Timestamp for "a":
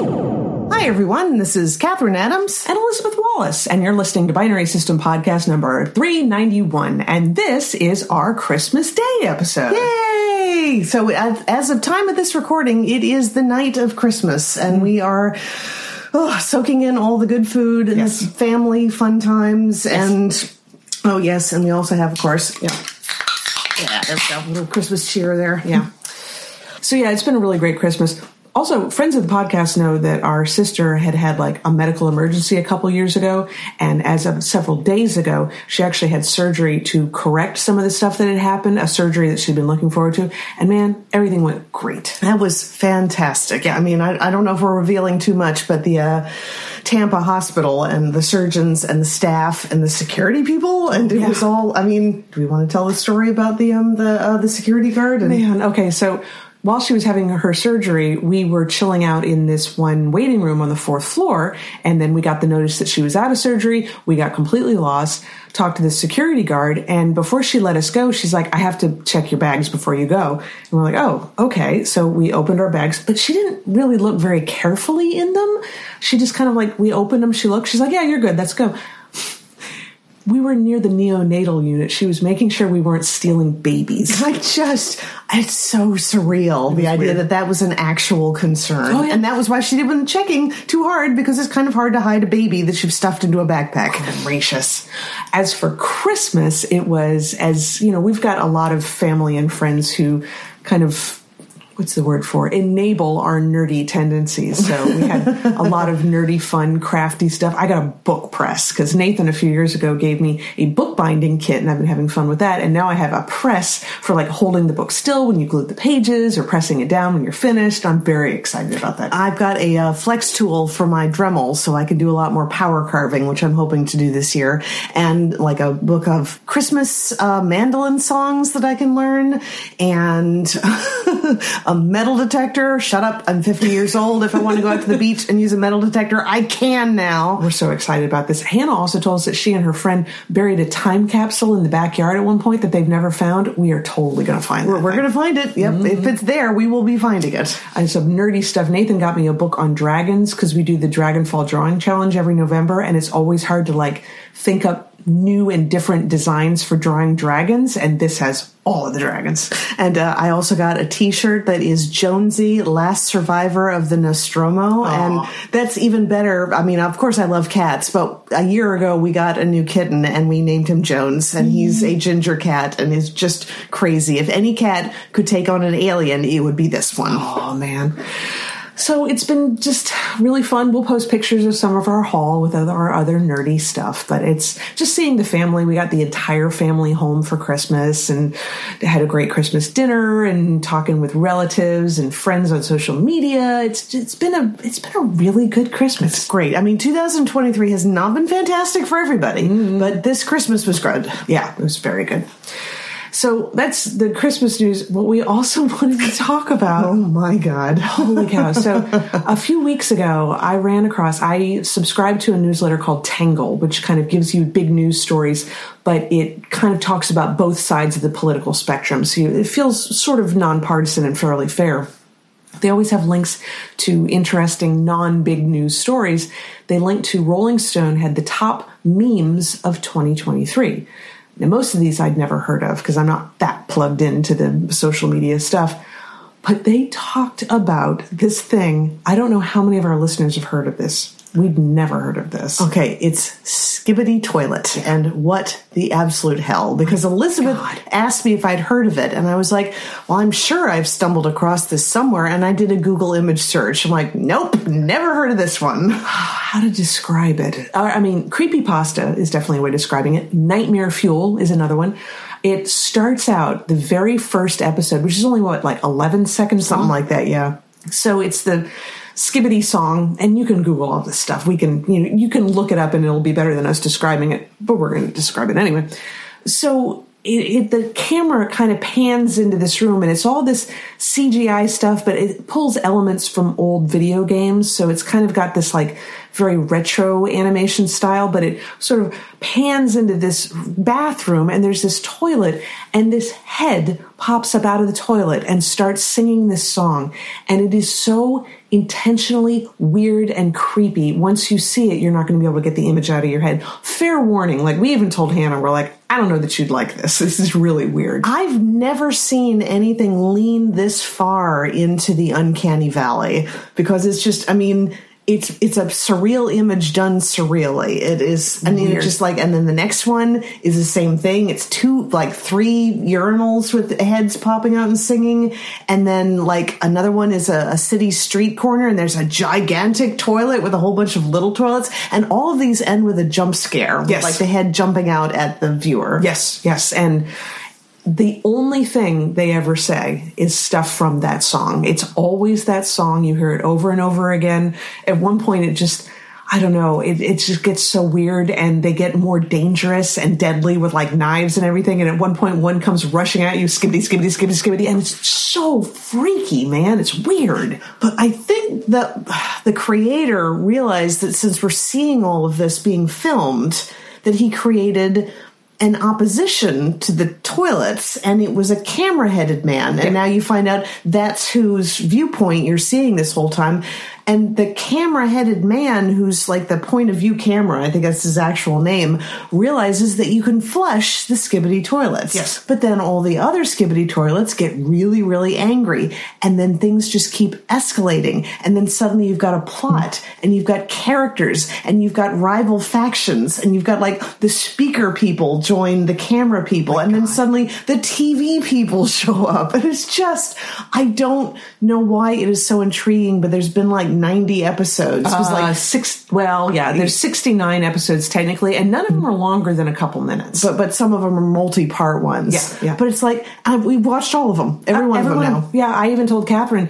24.38-24.46, 27.34-27.40, 31.64-31.70, 32.56-32.64, 38.78-38.88, 92.24-92.26, 93.40-93.46, 98.38-98.46, 105.46-105.62, 107.84-107.86, 109.28-109.32, 110.56-110.66, 113.12-113.24, 119.58-119.76, 122.10-122.12, 125.60-125.74, 131.68-131.74, 135.52-135.56, 140.60-140.68, 149.26-149.34, 160.78-160.84, 168.30-168.42, 169.38-169.44, 171.82-171.96, 189.02-189.06, 194.34-194.54, 194.96-195.00, 209.12-209.36, 212.34-212.36, 252.72-252.76, 259.58-259.62, 315.76-315.84, 327.50-327.68, 327.72-327.78, 329.16-329.24, 330.72-330.78, 333.18-333.24, 368.70-368.80, 389.54-389.64, 409.88-409.94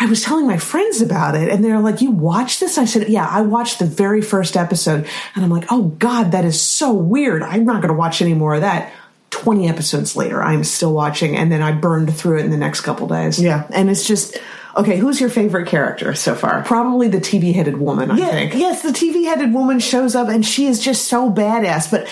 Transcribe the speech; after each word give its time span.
I 0.00 0.06
was 0.06 0.22
telling 0.22 0.46
my 0.48 0.56
friends 0.56 1.00
about 1.00 1.36
it, 1.36 1.48
and 1.48 1.64
they're 1.64 1.78
like, 1.78 2.00
"You 2.00 2.10
watched 2.10 2.58
this?" 2.60 2.76
I 2.78 2.86
said, 2.86 3.08
"Yeah, 3.08 3.28
I 3.30 3.42
watched 3.42 3.78
the 3.78 3.84
very 3.84 4.20
first 4.22 4.56
episode," 4.56 5.06
and 5.34 5.44
I'm 5.44 5.50
like, 5.50 5.66
"Oh 5.70 5.82
God, 5.98 6.32
that 6.32 6.44
is 6.44 6.60
so 6.60 6.92
weird. 6.92 7.42
I'm 7.42 7.64
not 7.64 7.82
going 7.82 7.92
to 7.94 7.98
watch 7.98 8.20
any 8.22 8.34
more 8.34 8.54
of 8.54 8.62
that." 8.62 8.90
Twenty 9.30 9.68
episodes 9.68 10.16
later, 10.16 10.42
I'm 10.42 10.64
still 10.64 10.92
watching, 10.92 11.36
and 11.36 11.52
then 11.52 11.62
I 11.62 11.72
burned 11.72 12.12
through 12.14 12.38
it 12.38 12.44
in 12.44 12.50
the 12.50 12.56
next 12.56 12.80
couple 12.80 13.06
days. 13.06 13.38
Yeah, 13.40 13.62
and 13.70 13.88
it's 13.90 14.04
just 14.06 14.36
okay. 14.76 14.96
Who's 14.96 15.20
your 15.20 15.30
favorite 15.30 15.68
character 15.68 16.14
so 16.14 16.34
far? 16.34 16.62
Probably 16.64 17.08
the 17.08 17.18
TV-headed 17.20 17.76
woman. 17.78 18.10
I 18.10 18.16
Yeah, 18.18 18.30
think. 18.30 18.54
yes, 18.54 18.82
the 18.82 18.90
TV-headed 18.90 19.52
woman 19.52 19.78
shows 19.80 20.14
up, 20.14 20.28
and 20.28 20.44
she 20.44 20.66
is 20.66 20.80
just 20.80 21.06
so 21.08 21.30
badass. 21.30 21.90
But 21.90 22.06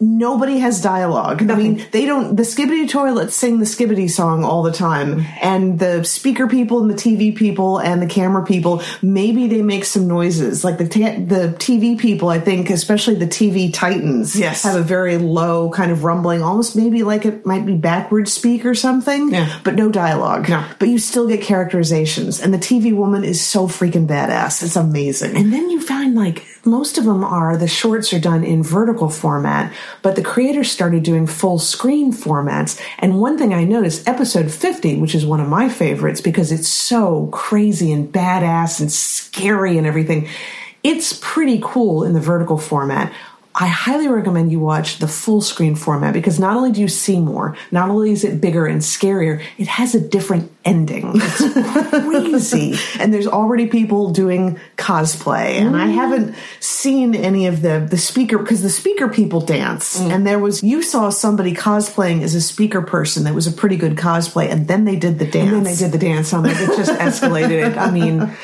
nobody 0.00 0.58
has 0.58 0.80
dialogue. 0.80 1.50
I 1.50 1.54
mean, 1.54 1.84
they 1.92 2.04
don't. 2.06 2.36
The 2.36 2.42
Skibidi 2.42 2.88
toilets 2.88 3.34
sing 3.34 3.58
the 3.58 3.64
Skibidi 3.64 4.10
song 4.10 4.44
all 4.44 4.62
the 4.62 4.72
time, 4.72 5.24
and 5.40 5.78
the 5.78 6.04
speaker 6.04 6.46
people 6.48 6.80
and 6.80 6.90
the 6.90 6.94
TV 6.94 7.34
people 7.34 7.78
and 7.78 8.00
the 8.02 8.06
camera 8.06 8.44
people 8.44 8.82
maybe 9.02 9.46
they 9.48 9.62
make 9.62 9.84
some 9.84 10.06
noises. 10.08 10.64
Like 10.64 10.78
the 10.78 10.88
ta- 10.88 11.18
the 11.24 11.54
TV 11.58 11.98
people, 11.98 12.28
I 12.28 12.40
think, 12.40 12.70
especially 12.70 13.16
the 13.16 13.26
TV 13.26 13.72
titans, 13.72 14.36
Yes. 14.38 14.62
have 14.62 14.76
a 14.76 14.82
very 14.82 15.18
low 15.18 15.70
kind 15.70 15.90
of 15.90 16.04
rumbling, 16.04 16.42
almost 16.42 16.76
maybe 16.76 17.02
like 17.02 17.24
it 17.26 17.44
might 17.46 17.66
be 17.66 17.76
backwards 17.76 18.32
speak 18.32 18.64
or 18.64 18.74
something. 18.74 19.30
Yeah. 19.32 19.58
but 19.64 19.74
no 19.74 19.90
dialogue. 19.90 20.48
No. 20.48 20.64
but 20.78 20.88
you 20.88 20.98
still 20.98 21.26
get 21.28 21.42
characterizations, 21.42 22.40
and 22.40 22.52
the 22.52 22.58
TV 22.58 22.94
woman 22.94 23.24
is 23.24 23.40
so 23.44 23.66
freaking 23.68 24.06
badass. 24.06 24.62
It's 24.62 24.76
amazing. 24.76 25.36
And 25.36 25.52
then 25.52 25.70
you 25.70 25.80
find 25.80 26.14
like 26.14 26.44
most 26.64 26.98
of 26.98 27.04
them 27.04 27.24
are 27.24 27.56
the 27.56 27.66
shorts 27.68 28.12
are 28.12 28.20
done 28.20 28.44
in 28.44 28.62
vertical 28.62 29.08
format, 29.08 29.71
but 30.02 30.16
the 30.16 30.22
creators 30.22 30.70
started 30.70 31.02
doing 31.02 31.26
full 31.26 31.58
screen 31.58 32.12
formats. 32.12 32.80
And 32.98 33.20
one 33.20 33.38
thing 33.38 33.54
I 33.54 33.64
noticed, 33.64 34.08
episode 34.08 34.50
50, 34.50 35.00
which 35.00 35.14
is 35.14 35.26
one 35.26 35.40
of 35.40 35.48
my 35.48 35.68
favorites 35.68 36.20
because 36.20 36.52
it's 36.52 36.68
so 36.68 37.28
crazy 37.32 37.92
and 37.92 38.12
badass 38.12 38.80
and 38.80 38.90
scary 38.90 39.78
and 39.78 39.86
everything, 39.86 40.28
it's 40.82 41.18
pretty 41.20 41.60
cool 41.62 42.04
in 42.04 42.12
the 42.12 42.20
vertical 42.20 42.58
format. 42.58 43.12
I 43.54 43.66
highly 43.66 44.08
recommend 44.08 44.50
you 44.50 44.60
watch 44.60 44.98
the 44.98 45.08
full 45.08 45.40
screen 45.40 45.74
format 45.74 46.14
because 46.14 46.38
not 46.38 46.56
only 46.56 46.72
do 46.72 46.80
you 46.80 46.88
see 46.88 47.20
more, 47.20 47.56
not 47.70 47.90
only 47.90 48.10
is 48.10 48.24
it 48.24 48.40
bigger 48.40 48.66
and 48.66 48.80
scarier, 48.80 49.42
it 49.58 49.66
has 49.68 49.94
a 49.94 50.00
different 50.00 50.50
ending. 50.64 51.12
It's 51.14 51.90
crazy. 52.04 52.74
and 53.00 53.12
there's 53.12 53.26
already 53.26 53.66
people 53.66 54.10
doing 54.10 54.58
cosplay 54.76 55.54
and 55.60 55.76
i 55.76 55.86
mm. 55.86 55.94
haven't 55.94 56.34
seen 56.60 57.14
any 57.14 57.46
of 57.46 57.62
the 57.62 57.86
the 57.88 57.96
speaker 57.96 58.38
because 58.38 58.62
the 58.62 58.70
speaker 58.70 59.08
people 59.08 59.40
dance 59.40 60.00
mm. 60.00 60.10
and 60.10 60.26
there 60.26 60.38
was 60.38 60.62
you 60.62 60.82
saw 60.82 61.10
somebody 61.10 61.52
cosplaying 61.52 62.22
as 62.22 62.34
a 62.34 62.40
speaker 62.40 62.82
person 62.82 63.24
that 63.24 63.34
was 63.34 63.46
a 63.46 63.52
pretty 63.52 63.76
good 63.76 63.96
cosplay 63.96 64.50
and 64.50 64.68
then 64.68 64.84
they 64.84 64.96
did 64.96 65.18
the 65.18 65.26
dance 65.26 65.52
And 65.52 65.56
then 65.56 65.64
they 65.64 65.76
did 65.76 65.92
the 65.92 65.98
dance. 65.98 66.32
I'm 66.32 66.42
like, 66.42 66.56
it 66.56 66.76
just 66.76 66.92
escalated 67.22 67.72
it. 67.72 67.76
I 67.76 67.90
mean, 67.90 68.34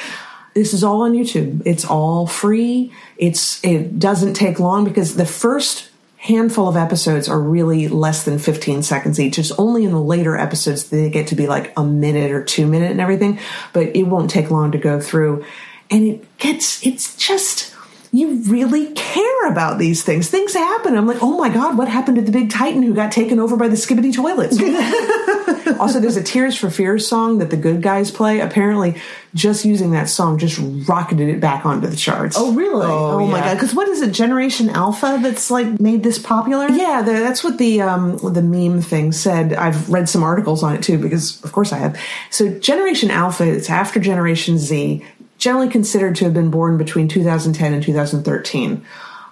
this 0.59 0.75
is 0.75 0.83
all 0.83 1.03
on 1.03 1.13
YouTube. 1.13 1.63
It's 1.65 1.85
all 1.85 2.27
free. 2.27 2.93
It's 3.17 3.65
it 3.65 3.99
doesn't 3.99 4.35
take 4.35 4.59
long 4.59 4.85
because 4.85 5.15
the 5.15 5.25
first 5.25 5.88
handful 6.17 6.69
of 6.69 6.77
episodes 6.77 7.29
are 7.29 7.41
really 7.41 7.87
less 7.87 8.25
than 8.25 8.41
15 8.41 8.83
seconds 8.83 9.21
each. 9.21 9.38
It's 9.38 9.53
only 9.53 9.85
in 9.85 9.93
the 9.93 10.03
later 10.03 10.37
episodes 10.37 10.85
that 10.85 10.97
they 10.97 11.11
get 11.11 11.29
to 11.29 11.37
be 11.37 11.47
like 11.47 11.73
a 11.77 11.85
minute 11.85 12.33
or 12.33 12.43
two 12.43 12.67
minute 12.67 12.91
and 12.91 13.00
everything, 13.00 13.38
but 13.73 13.95
it 13.95 14.03
won't 14.03 14.31
take 14.31 14.50
long 14.50 14.73
to 14.73 14.79
go 14.79 15.00
through. 15.00 15.45
And 15.91 16.05
it 16.05 16.38
gets 16.38 16.85
it's 16.85 17.17
just 17.17 17.73
you 18.12 18.43
really 18.45 18.93
care 18.95 19.50
about 19.50 19.79
these 19.79 20.03
things. 20.03 20.29
Things 20.29 20.55
happen. 20.55 20.97
I'm 20.97 21.07
like, 21.07 21.23
oh 21.23 21.37
my 21.37 21.49
God, 21.49 21.77
what 21.77 21.88
happened 21.88 22.17
to 22.17 22.23
the 22.23 22.33
big 22.33 22.50
titan 22.50 22.83
who 22.83 22.95
got 22.95 23.12
taken 23.12 23.38
over 23.38 23.57
by 23.57 23.69
the 23.69 23.77
skibidi 23.77 24.15
toilets? 24.15 24.59
also, 25.81 26.00
there's 26.00 26.17
a 26.17 26.23
Tears 26.23 26.57
for 26.57 26.71
Fears 26.71 27.07
song 27.07 27.38
that 27.38 27.50
the 27.50 27.57
good 27.57 27.83
guys 27.83 28.11
play. 28.11 28.41
Apparently, 28.41 28.97
just 29.35 29.65
using 29.65 29.91
that 29.93 30.09
song 30.09 30.38
just 30.38 30.59
rocketed 30.88 31.29
it 31.29 31.41
back 31.41 31.67
onto 31.67 31.87
the 31.87 31.97
charts. 31.97 32.37
oh 32.38 32.53
really 32.53 32.87
oh, 32.87 33.27
my 33.27 33.38
yeah. 33.38 33.45
god 33.45 33.55
because 33.55 33.75
what 33.75 33.87
is 33.87 34.00
it 34.00 34.11
generation 34.11 34.71
alpha 34.71 35.19
that's 35.21 35.50
like 35.50 35.79
made 35.79 36.03
this 36.03 36.19
popular 36.19 36.67
Yeah, 36.71 37.03
the, 37.03 37.12
that's 37.12 37.45
what 37.45 37.59
the 37.59 37.83
um, 37.83 38.17
the 38.19 38.43
meme 38.43 38.81
thing 38.81 39.12
said. 39.12 39.53
I've 39.53 39.88
read 39.91 40.09
some 40.09 40.23
articles 40.23 40.62
on 40.62 40.75
it 40.75 40.83
too 40.83 40.99
because, 40.99 41.43
of 41.45 41.53
course, 41.53 41.73
I 41.73 41.79
have. 41.79 41.99
So, 42.31 42.49
Generation 42.59 43.11
Alpha 43.11 43.45
it's 43.45 43.71
after 43.71 44.00
Generation 44.00 44.59
Z, 44.59 45.05
generally 45.38 45.68
considered 45.68 46.16
to 46.16 46.25
have 46.25 46.35
been 46.35 46.50
born 46.50 46.76
between 46.76 47.09
2010 47.09 47.73
and 47.73 47.83
2013. 47.83 48.85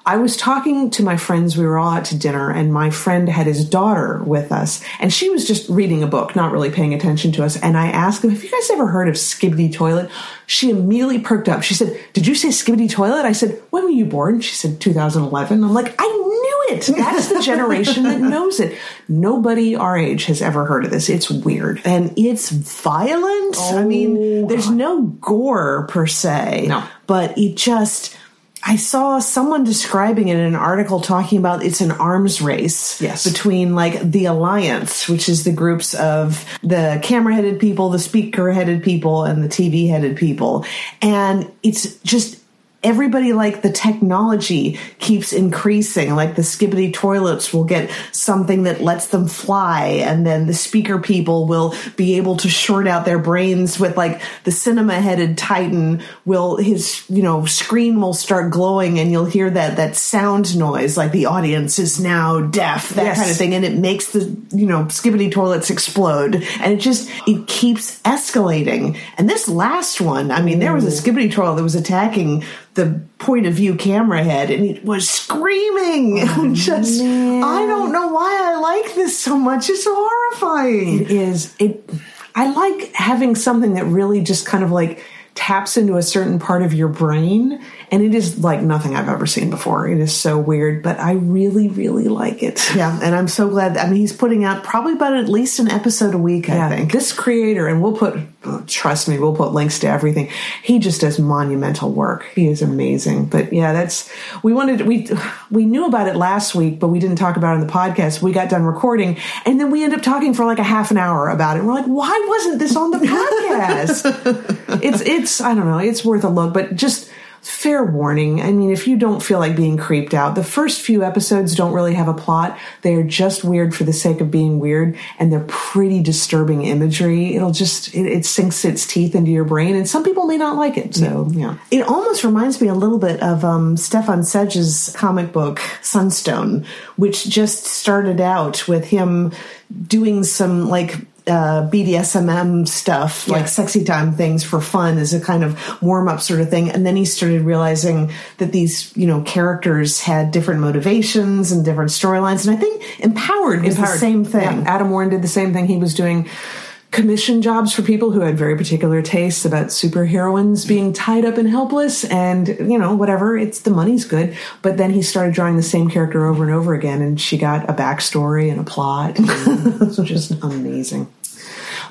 I 0.09 0.19
was 0.19 0.37
talking 0.37 0.91
to 0.91 1.03
my 1.03 1.17
friends. 1.17 1.57
We 1.57 1.67
were 1.67 1.79
all 1.79 1.91
out 1.91 2.05
to 2.07 2.17
dinner, 2.17 2.49
and 2.49 2.73
my 2.73 2.91
friend 2.91 3.29
had 3.29 3.49
his 3.49 3.69
daughter 3.69 4.23
with 4.23 4.53
us, 4.53 4.81
and 5.01 5.13
she 5.13 5.29
was 5.31 5.45
just 5.45 5.69
reading 5.69 6.05
a 6.05 6.07
book, 6.07 6.37
not 6.37 6.53
really 6.53 6.71
paying 6.71 6.95
attention 6.95 7.33
to 7.33 7.45
us. 7.45 7.61
And 7.61 7.77
I 7.77 7.89
asked 7.89 8.23
him, 8.23 8.31
"Have 8.31 8.45
you 8.45 8.49
guys 8.49 8.71
ever 8.71 8.87
heard 8.87 9.09
of 9.09 9.17
Skibidi 9.17 9.73
Toilet?" 9.73 10.09
She 10.47 10.71
immediately 10.71 11.19
perked 11.19 11.49
up. 11.49 11.65
She 11.65 11.75
said, 11.75 11.99
"Did 12.13 12.25
you 12.29 12.37
say 12.37 12.51
Skibidi 12.51 12.89
Toilet?" 12.89 13.25
I 13.25 13.33
said, 13.33 13.61
"When 13.71 13.83
were 13.83 13.91
you 13.91 14.05
born?" 14.05 14.41
She 14.41 14.55
said, 14.55 14.79
"2011." 14.79 15.65
I'm 15.65 15.75
like, 15.75 15.93
"I 16.01 16.07
knew 16.07 16.77
it. 16.77 16.87
That's 16.87 17.27
the 17.27 17.43
generation 17.43 18.05
that 18.05 18.21
knows 18.35 18.61
it. 18.61 18.77
Nobody 19.09 19.75
our 19.75 19.99
age 19.99 20.27
has 20.27 20.41
ever 20.41 20.67
heard 20.67 20.85
of 20.85 20.93
this. 20.93 21.09
It's 21.09 21.29
weird." 21.31 21.81
and 21.85 22.13
it's 22.17 22.51
violent. 22.51 23.57
I 23.61 23.83
mean, 23.83 24.36
there's 24.49 24.71
no 24.71 25.03
gore 25.03 25.87
per 25.89 26.07
se. 26.07 26.67
No. 26.69 26.85
But 27.07 27.37
it 27.39 27.57
just 27.57 28.17
I 28.69 28.75
saw 28.77 29.21
someone 29.21 29.63
describing 29.63 30.27
it 30.27 30.37
in 30.39 30.45
an 30.45 30.57
article 30.57 31.01
talking 31.01 31.39
about 31.39 31.63
it's 31.63 31.81
an 31.81 31.93
arms 31.93 32.43
race 32.43 33.01
Yes. 33.01 33.25
between 33.25 33.77
like 33.77 34.01
the 34.01 34.25
alliance, 34.25 35.09
which 35.09 35.29
is 35.29 35.45
the 35.45 35.53
groups 35.53 35.95
of 35.95 36.45
the 36.63 36.99
camera 37.03 37.35
headed 37.35 37.61
people, 37.61 37.91
the 37.91 38.01
speaker 38.01 38.51
headed 38.51 38.83
people, 38.83 39.25
and 39.25 39.45
the 39.45 39.49
TV 39.49 39.89
headed 39.89 40.17
people. 40.17 40.65
And 41.01 41.49
it's 41.63 41.97
just 42.01 42.41
everybody 42.87 43.33
like 43.33 43.63
the 43.63 43.71
technology 43.73 44.79
keeps 45.01 45.33
increasing 45.33 46.15
like 46.15 46.37
the 46.37 46.43
skibidi 46.43 46.93
toilets 46.95 47.53
will 47.53 47.65
get 47.65 47.91
something 48.13 48.63
that 48.63 48.81
lets 48.81 49.09
them 49.09 49.27
fly 49.27 49.83
and 50.07 50.25
then 50.25 50.47
the 50.47 50.55
speaker 50.55 50.99
people 50.99 51.47
will 51.49 51.75
be 51.97 52.17
able 52.17 52.37
to 52.37 52.49
short 52.49 52.87
out 52.87 53.05
their 53.05 53.19
brains 53.19 53.81
with 53.81 53.97
like 53.97 54.23
the 54.45 54.53
cinema 54.53 54.95
headed 55.01 55.37
titan 55.37 56.01
will 56.25 56.57
his 56.59 57.03
you 57.11 57.23
know 57.25 57.45
screen 57.45 58.01
will 58.01 58.15
start 58.15 58.53
glowing 58.53 59.01
and 59.01 59.11
you'll 59.11 59.25
hear 59.25 59.51
that 59.51 59.77
that 59.77 59.97
sound 59.97 60.57
noise 60.57 60.97
like 60.97 61.11
the 61.11 61.27
audience 61.27 61.81
is 61.81 61.99
now 62.01 62.41
deaf 62.41 62.91
that 62.91 63.05
Yes. 63.07 63.19
kind 63.19 63.31
of 63.31 63.37
thing 63.37 63.55
and 63.55 63.65
it 63.65 63.75
makes 63.77 64.13
the 64.13 64.21
you 64.53 64.67
know 64.67 64.85
skibidi 64.85 65.31
toilets 65.33 65.71
explode 65.71 66.37
and 66.61 66.73
it 66.73 66.79
just 66.81 67.11
it 67.27 67.47
keeps 67.49 68.01
escalating 68.03 68.97
and 69.19 69.29
this 69.29 69.49
last 69.49 70.01
one 70.01 70.31
i 70.31 70.41
mean 70.41 70.61
there 70.61 70.73
was 70.73 70.85
a 70.85 71.03
skibidi 71.03 71.33
toilet 71.33 71.57
that 71.57 71.63
was 71.65 71.75
attacking 71.75 72.45
the 72.77 73.01
point 73.19 73.47
of 73.47 73.55
view 73.55 73.75
camera 73.75 74.23
head 74.23 74.51
and 74.51 74.65
it 74.65 74.85
was 74.85 75.09
screaming. 75.09 76.19
Oh, 76.39 76.55
just 76.55 77.01
i 77.03 77.67
don't 77.67 77.93
know 77.93 78.09
why 78.09 78.39
i 78.43 78.59
like 78.59 78.95
this 78.95 79.19
so 79.19 79.37
much. 79.37 79.69
It's 79.71 79.87
horrifying. 79.89 81.01
It 81.01 81.11
is. 81.11 81.55
It 81.59 81.89
I 82.35 82.53
like 82.53 82.93
having 82.95 83.35
something 83.35 83.75
that 83.75 83.85
really 83.87 84.21
just 84.21 84.47
kind 84.47 84.63
of 84.63 84.71
like 84.71 85.03
taps 85.37 85.77
into 85.77 85.97
a 85.97 86.03
certain 86.03 86.39
part 86.39 86.63
of 86.63 86.75
your 86.75 86.89
brain 86.89 87.63
and 87.93 88.03
it 88.03 88.15
is 88.15 88.41
like 88.41 88.61
nothing 88.63 88.97
I've 88.97 89.09
ever 89.09 89.27
seen 89.27 89.49
before. 89.49 89.87
It 89.89 89.99
is 89.99 90.15
so 90.15 90.39
weird, 90.39 90.83
but 90.83 90.99
I 90.99 91.13
really 91.13 91.69
really 91.69 92.09
like 92.09 92.43
it. 92.43 92.63
yeah 92.75 92.99
and 93.03 93.15
i'm 93.15 93.29
so 93.29 93.49
glad 93.49 93.77
i 93.77 93.87
mean 93.87 93.97
he's 93.97 94.13
putting 94.13 94.45
out 94.45 94.65
probably 94.65 94.93
about 94.95 95.15
at 95.15 95.29
least 95.29 95.59
an 95.59 95.71
episode 95.71 96.15
a 96.15 96.19
week 96.19 96.49
i 96.49 96.69
think 96.69 96.93
This 96.93 97.13
creator, 97.13 97.67
and 97.67 97.83
we'll 97.83 97.97
put, 97.97 98.19
oh, 98.45 98.63
trust 98.67 99.09
me, 99.09 99.19
we'll 99.19 99.35
put 99.35 99.53
links 99.53 99.81
to 99.81 99.89
everything. 99.89 100.31
He 100.63 100.79
just 100.79 101.01
does 101.01 101.19
monumental 101.19 101.91
work. 101.93 102.25
He 102.35 102.47
is 102.47 102.63
amazing. 102.63 103.27
But 103.27 103.53
yeah, 103.53 103.73
that's, 103.73 104.11
we 104.43 104.53
wanted, 104.53 104.83
we, 104.83 105.09
we 105.51 105.65
knew 105.65 105.87
about 105.87 106.09
it 106.09 106.17
last 106.17 106.55
week, 106.55 106.79
but 106.79 106.89
we 106.89 106.99
didn't 106.99 107.17
talk 107.17 107.37
about 107.37 107.57
it 107.57 107.61
in 107.61 107.67
the 107.67 107.73
podcast. 107.73 108.23
We 108.23 108.33
got 108.33 108.49
done 108.49 108.63
recording 108.63 109.19
and 109.45 109.61
then 109.61 109.71
we 109.71 109.85
end 109.85 109.95
up 109.95 110.03
talking 110.03 110.35
for 110.35 110.45
like 110.45 110.59
a 110.59 110.65
half 110.65 110.91
an 110.91 110.97
hour 110.97 111.29
about 111.29 111.57
it. 111.57 111.65
We're 111.65 111.75
like, 111.75 111.87
why 111.87 112.25
wasn't 112.29 112.59
this 112.59 112.77
on 112.77 112.91
the 112.93 112.99
podcast? 113.07 114.83
it's, 114.83 115.01
it's, 115.03 115.26
I 115.41 115.55
don't 115.55 115.67
know, 115.67 115.79
it's 115.79 116.05
worth 116.05 116.25
a 116.25 116.29
look, 116.29 116.55
but 116.55 116.77
just, 116.77 117.11
fair 117.47 117.85
warning. 117.85 118.43
I 118.43 118.51
mean, 118.51 118.73
if 118.73 118.89
you 118.89 118.97
don't 118.97 119.23
feel 119.23 119.39
like 119.39 119.55
being 119.55 119.77
creeped 119.77 120.15
out, 120.15 120.35
the 120.35 120.43
first 120.43 120.81
few 120.81 121.05
episodes 121.05 121.55
don't 121.55 121.73
really 121.73 121.95
have 121.95 122.09
a 122.09 122.15
plot. 122.15 122.59
They 122.83 122.97
are 122.97 123.05
just 123.05 123.45
weird 123.45 123.73
for 123.73 123.85
the 123.85 123.93
sake 123.93 124.21
of 124.21 124.33
being 124.33 124.59
weird, 124.59 124.99
and 125.21 125.33
they're 125.33 125.45
pretty 125.47 126.03
disturbing 126.03 126.65
imagery. 126.65 127.37
It'll 127.37 127.53
just 127.53 127.95
it, 127.95 128.07
it 128.07 128.27
sinks 128.27 128.65
its 128.65 128.85
teeth 128.85 129.15
into 129.15 129.31
your 129.31 129.45
brain, 129.45 129.77
and 129.77 129.89
some 129.89 130.03
people 130.03 130.27
may 130.27 130.37
not 130.37 130.57
like 130.57 130.77
it. 130.77 130.97
So 130.97 131.29
yeah, 131.31 131.57
It 131.71 131.83
almost 131.83 132.25
reminds 132.25 132.61
me 132.61 132.67
a 132.67 132.75
little 132.75 132.99
bit 132.99 133.23
of 133.23 133.45
um, 133.45 133.77
Stjepan 133.77 134.21
Šejić's 134.21 134.93
comic 134.97 135.33
book 135.33 135.61
Sunstone, 135.83 136.67
which 136.97 137.29
just 137.29 137.65
started 137.65 138.21
out 138.21 138.67
with 138.67 138.87
him 138.87 139.33
doing 139.87 140.25
some 140.25 140.69
like 140.69 140.97
uh, 141.27 141.69
BDSMM 141.69 142.69
stuff, 142.69 143.27
like 143.27 143.49
sexy 143.49 143.83
time 143.83 144.13
things 144.13 144.45
for 144.45 144.61
fun 144.61 144.99
as 144.99 145.13
a 145.13 145.21
kind 145.21 145.43
of 145.43 145.83
warm 145.83 146.07
up 146.09 146.21
sort 146.21 146.41
of 146.41 146.49
thing. 146.51 146.71
And 146.71 146.87
then 146.87 146.95
he 146.95 147.05
started 147.05 147.43
realizing 147.43 148.13
that 148.39 148.53
these, 148.53 148.97
you 148.97 149.07
know, 149.07 149.23
characters 149.23 150.01
had 150.01 150.31
different 150.31 150.61
motivations 150.61 151.51
and 151.51 151.65
different 151.65 151.91
storylines. 151.91 152.47
And 152.47 152.57
I 152.57 152.61
think 152.61 153.01
Empowered 153.01 153.65
was 153.65 153.77
the 153.77 153.87
same 153.87 154.25
thing. 154.25 154.63
Yeah, 154.63 154.75
Adam 154.75 154.91
Warren 154.91 155.09
did 155.09 155.23
the 155.23 155.29
same 155.29 155.53
thing. 155.53 155.67
He 155.67 155.79
was 155.79 155.95
doing 155.95 156.29
commission 156.93 157.43
jobs 157.43 157.73
for 157.75 157.83
people 157.83 158.11
who 158.11 158.21
had 158.21 158.39
very 158.39 158.57
particular 158.57 159.03
tastes 159.03 159.45
about 159.45 159.67
superheroines 159.67 160.67
being 160.67 160.93
tied 160.93 161.25
up 161.25 161.37
and 161.37 161.49
helpless 161.49 162.05
and 162.05 162.49
you 162.49 162.79
know 162.79 162.95
whatever 162.95 163.37
it's 163.37 163.61
the 163.61 163.71
money's 163.71 164.05
good 164.05 164.35
but 164.63 164.77
then 164.79 164.91
he 164.91 165.03
started 165.03 165.35
drawing 165.35 165.57
the 165.57 165.63
same 165.63 165.91
character 165.91 166.25
over 166.27 166.43
and 166.45 166.53
over 166.55 166.73
again 166.75 167.03
and 167.03 167.21
she 167.21 167.37
got 167.37 167.69
a 167.69 167.73
backstory 167.75 168.51
and 168.51 168.61
a 168.61 168.65
plot 168.65 169.19
and 169.19 169.29
it's 169.83 169.97
just 169.97 170.31
amazing 170.43 171.07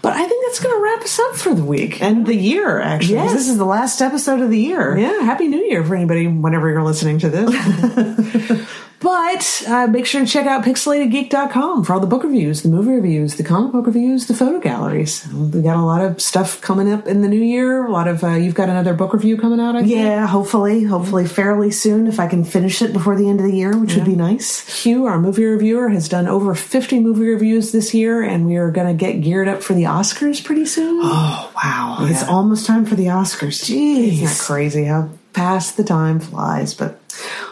but 0.02 0.14
i 0.14 0.26
think 0.26 0.46
that's 0.48 0.60
going 0.60 0.76
to 0.76 0.82
wrap 0.84 1.02
us 1.04 1.20
up 1.20 1.36
for 1.36 1.54
the 1.54 1.64
week 1.64 2.02
And 2.02 2.26
the 2.26 2.36
year, 2.36 2.80
Actually, 2.80 3.16
Yes. 3.16 3.34
This 3.34 3.48
is 3.50 3.58
the 3.58 3.66
last 3.66 4.02
episode 4.02 4.40
of 4.42 4.50
the 4.50 4.60
year. 4.60 4.98
yeah, 4.98 5.20
happy 5.22 5.48
New 5.48 5.62
Year 5.64 5.84
for 5.84 5.94
anybody 5.96 6.28
whenever 6.28 6.70
you're 6.70 6.84
listening 6.84 7.20
to 7.20 7.30
this. 7.30 8.68
but 9.00 9.64
uh, 9.68 9.88
make 9.88 10.06
sure 10.06 10.22
to 10.22 10.28
check 10.28 10.46
out 10.48 10.64
pixelatedgeek.com 10.64 11.84
for 11.84 11.94
all 11.94 12.00
the 12.00 12.08
book 12.08 12.24
reviews, 12.24 12.62
the 12.64 12.70
movie 12.70 12.92
reviews, 12.92 13.36
the 13.36 13.44
comic 13.44 13.72
book 13.72 13.86
reviews, 13.86 14.28
the 14.28 14.34
photo 14.34 14.60
galleries. 14.60 15.28
We 15.32 15.62
got 15.62 15.78
a 15.78 15.86
lot 15.86 16.02
of 16.02 16.22
stuff 16.22 16.62
coming 16.62 16.92
up 16.92 17.08
in 17.08 17.22
the 17.22 17.28
new 17.28 17.42
year. 17.42 17.86
A 17.86 17.92
lot 17.92 18.08
of 18.08 18.24
uh, 18.24 18.32
you've 18.32 18.56
got 18.56 18.70
another 18.70 18.94
book 18.94 19.14
review 19.14 19.38
coming 19.38 19.60
out. 19.60 19.76
I 19.76 19.82
think. 19.82 19.94
Yeah, 19.94 20.26
hopefully, 20.28 20.84
hopefully 20.84 21.28
fairly 21.28 21.72
soon 21.72 22.08
if 22.08 22.20
I 22.20 22.28
can 22.28 22.44
finish 22.44 22.82
it 22.82 22.94
before 22.94 23.16
the 23.16 23.28
end 23.30 23.40
of 23.40 23.46
the 23.46 23.56
year, 23.56 23.78
which 23.78 23.96
would 23.96 24.06
be 24.06 24.16
nice. 24.16 24.84
Hugh, 24.84 25.06
our 25.06 25.20
movie 25.20 25.46
reviewer, 25.46 25.90
has 25.90 26.10
done 26.10 26.28
over 26.28 26.56
50 26.56 27.00
movie 27.00 27.28
reviews 27.28 27.72
this 27.72 27.94
year, 27.94 28.24
and 28.24 28.46
we 28.46 28.56
are 28.56 28.72
going 28.72 28.88
to 28.88 28.94
get 28.94 29.22
geared 29.22 29.48
up 29.48 29.62
for 29.62 29.74
the 29.74 29.84
Oscars 29.84 30.44
pretty 30.44 30.66
soon. 30.66 31.02
Oh 31.04 31.52
wow, 31.56 31.98
it's 32.02 32.24
almost 32.24 32.66
time 32.66 32.86
for 32.86 32.96
the 32.96 33.06
Oscars. 33.06 33.64
Jeez, 33.64 34.14
Isn't 34.14 34.26
that 34.26 34.40
crazy 34.40 34.86
how 34.86 35.10
fast 35.34 35.78
the 35.78 35.84
time 35.84 36.20
flies? 36.20 36.74
But 36.74 37.00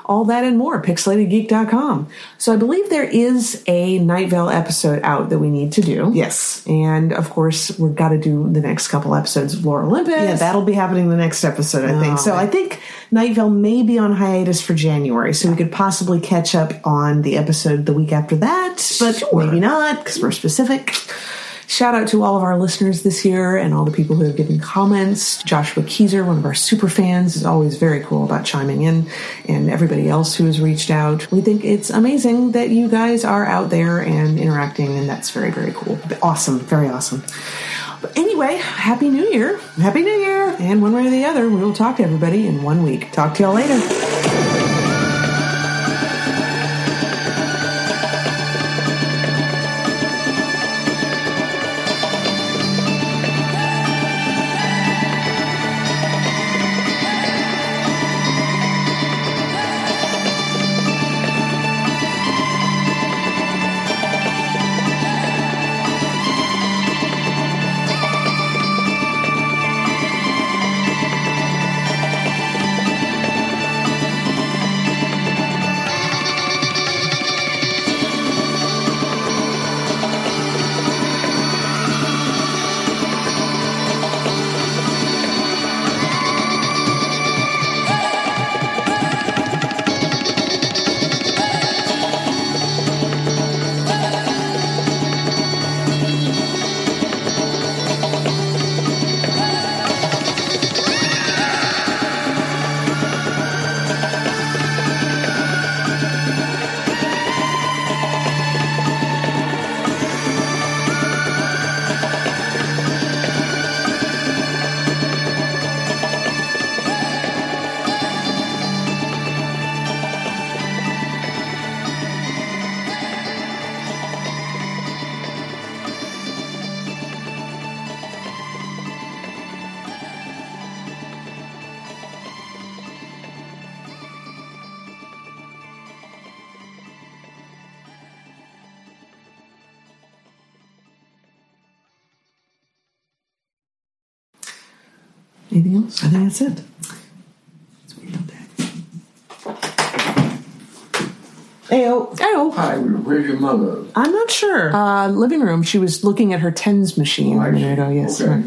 all 0.05 0.25
that 0.25 0.43
and 0.43 0.57
more, 0.57 0.81
pixelatedgeek.com. 0.81 2.07
So 2.37 2.53
I 2.53 2.57
believe 2.57 2.89
there 2.89 3.03
is 3.03 3.63
a 3.67 3.99
Night 3.99 4.29
Vale 4.29 4.49
episode 4.49 5.01
out 5.03 5.29
that 5.29 5.39
we 5.39 5.49
need 5.49 5.71
to 5.73 5.81
do. 5.81 6.11
Yes. 6.13 6.63
And 6.67 7.13
of 7.13 7.29
course, 7.29 7.77
we've 7.79 7.95
got 7.95 8.09
to 8.09 8.17
do 8.17 8.49
the 8.51 8.61
next 8.61 8.89
couple 8.89 9.15
episodes 9.15 9.53
of 9.53 9.65
Lore 9.65 9.83
Olympus. 9.83 10.13
Yeah, 10.13 10.35
that'll 10.35 10.63
be 10.65 10.73
happening 10.73 11.09
the 11.09 11.15
next 11.17 11.43
episode, 11.43 11.85
I 11.89 11.99
think. 11.99 12.13
Oh, 12.13 12.17
so 12.17 12.35
I 12.35 12.47
think 12.47 12.81
Night 13.11 13.33
Vale 13.35 13.49
may 13.49 13.83
be 13.83 13.97
on 13.97 14.11
hiatus 14.13 14.61
for 14.61 14.73
January, 14.73 15.33
so 15.33 15.49
we 15.49 15.55
could 15.55 15.71
possibly 15.71 16.19
catch 16.19 16.55
up 16.55 16.73
on 16.85 17.21
the 17.21 17.37
episode 17.37 17.85
the 17.85 17.93
week 17.93 18.11
after 18.11 18.35
that, 18.37 18.75
but 18.99 19.15
Sure. 19.15 19.45
maybe 19.45 19.59
not 19.59 19.99
because 20.03 20.21
we're 20.21 20.31
specific. 20.31 20.93
Shout 21.73 21.95
out 21.95 22.07
to 22.09 22.21
all 22.21 22.37
of 22.37 22.43
our 22.43 22.55
listeners 22.59 23.01
this 23.01 23.25
year 23.25 23.57
and 23.57 23.73
all 23.73 23.83
the 23.83 23.91
people 23.91 24.15
who 24.15 24.25
have 24.25 24.35
given 24.35 24.59
comments. 24.59 25.41
Joshua 25.41 25.81
Keyser, 25.81 26.23
one 26.23 26.37
of 26.37 26.45
our 26.45 26.53
super 26.53 26.87
fans, 26.87 27.35
is 27.35 27.45
always 27.45 27.77
very 27.77 28.01
cool 28.01 28.25
about 28.25 28.45
chiming 28.45 28.83
in, 28.83 29.07
and 29.47 29.71
everybody 29.71 30.07
else 30.07 30.35
who 30.35 30.45
has 30.45 30.61
reached 30.61 30.91
out. 30.91 31.31
We 31.31 31.41
think 31.41 31.65
it's 31.65 31.89
amazing 31.89 32.51
that 32.51 32.69
you 32.69 32.89
guys 32.89 33.25
are 33.25 33.47
out 33.47 33.71
there 33.71 33.99
and 34.01 34.37
interacting, 34.37 34.95
and 34.99 35.09
that's 35.09 35.31
very, 35.31 35.49
very 35.49 35.71
cool. 35.73 35.97
Awesome, 36.21 36.59
very 36.59 36.89
awesome. 36.89 37.23
But 38.03 38.15
anyway, 38.19 38.57
Happy 38.57 39.09
New 39.09 39.25
Year. 39.31 39.57
Happy 39.77 40.03
New 40.03 40.11
Year! 40.11 40.55
And 40.59 40.79
one 40.79 40.93
way 40.93 41.07
or 41.07 41.09
the 41.09 41.25
other, 41.25 41.49
we 41.49 41.55
will 41.55 41.73
talk 41.73 41.97
to 41.97 42.03
everybody 42.03 42.45
in 42.45 42.61
one 42.61 42.83
week. 42.83 43.11
Talk 43.11 43.33
to 43.37 43.43
y'all 43.43 43.55
later. 43.55 44.12
Anything 145.53 145.75
else? 145.75 146.03
I 146.03 146.07
think 146.07 146.23
that's 146.23 146.41
it. 146.41 146.63
Ayo. 151.69 152.15
Oh, 152.21 152.51
Hi, 152.51 152.77
where's 152.77 153.25
your 153.27 153.39
mother? 153.39 153.83
I'm 153.95 154.11
not 154.11 154.29
sure. 154.29 154.75
uh, 154.75 155.07
living 155.07 155.41
room. 155.41 155.63
She 155.63 155.79
was 155.79 156.03
looking 156.03 156.33
at 156.33 156.41
her 156.41 156.51
tens 156.51 156.97
machine 156.97 157.39
Oh, 157.39 157.41
I 157.41 157.47
a 157.49 157.53
see. 157.53 157.59
minute 157.61 157.73
ago. 157.79 157.89
Yes. 157.89 158.21
Okay. 158.21 158.29
right. 158.31 158.45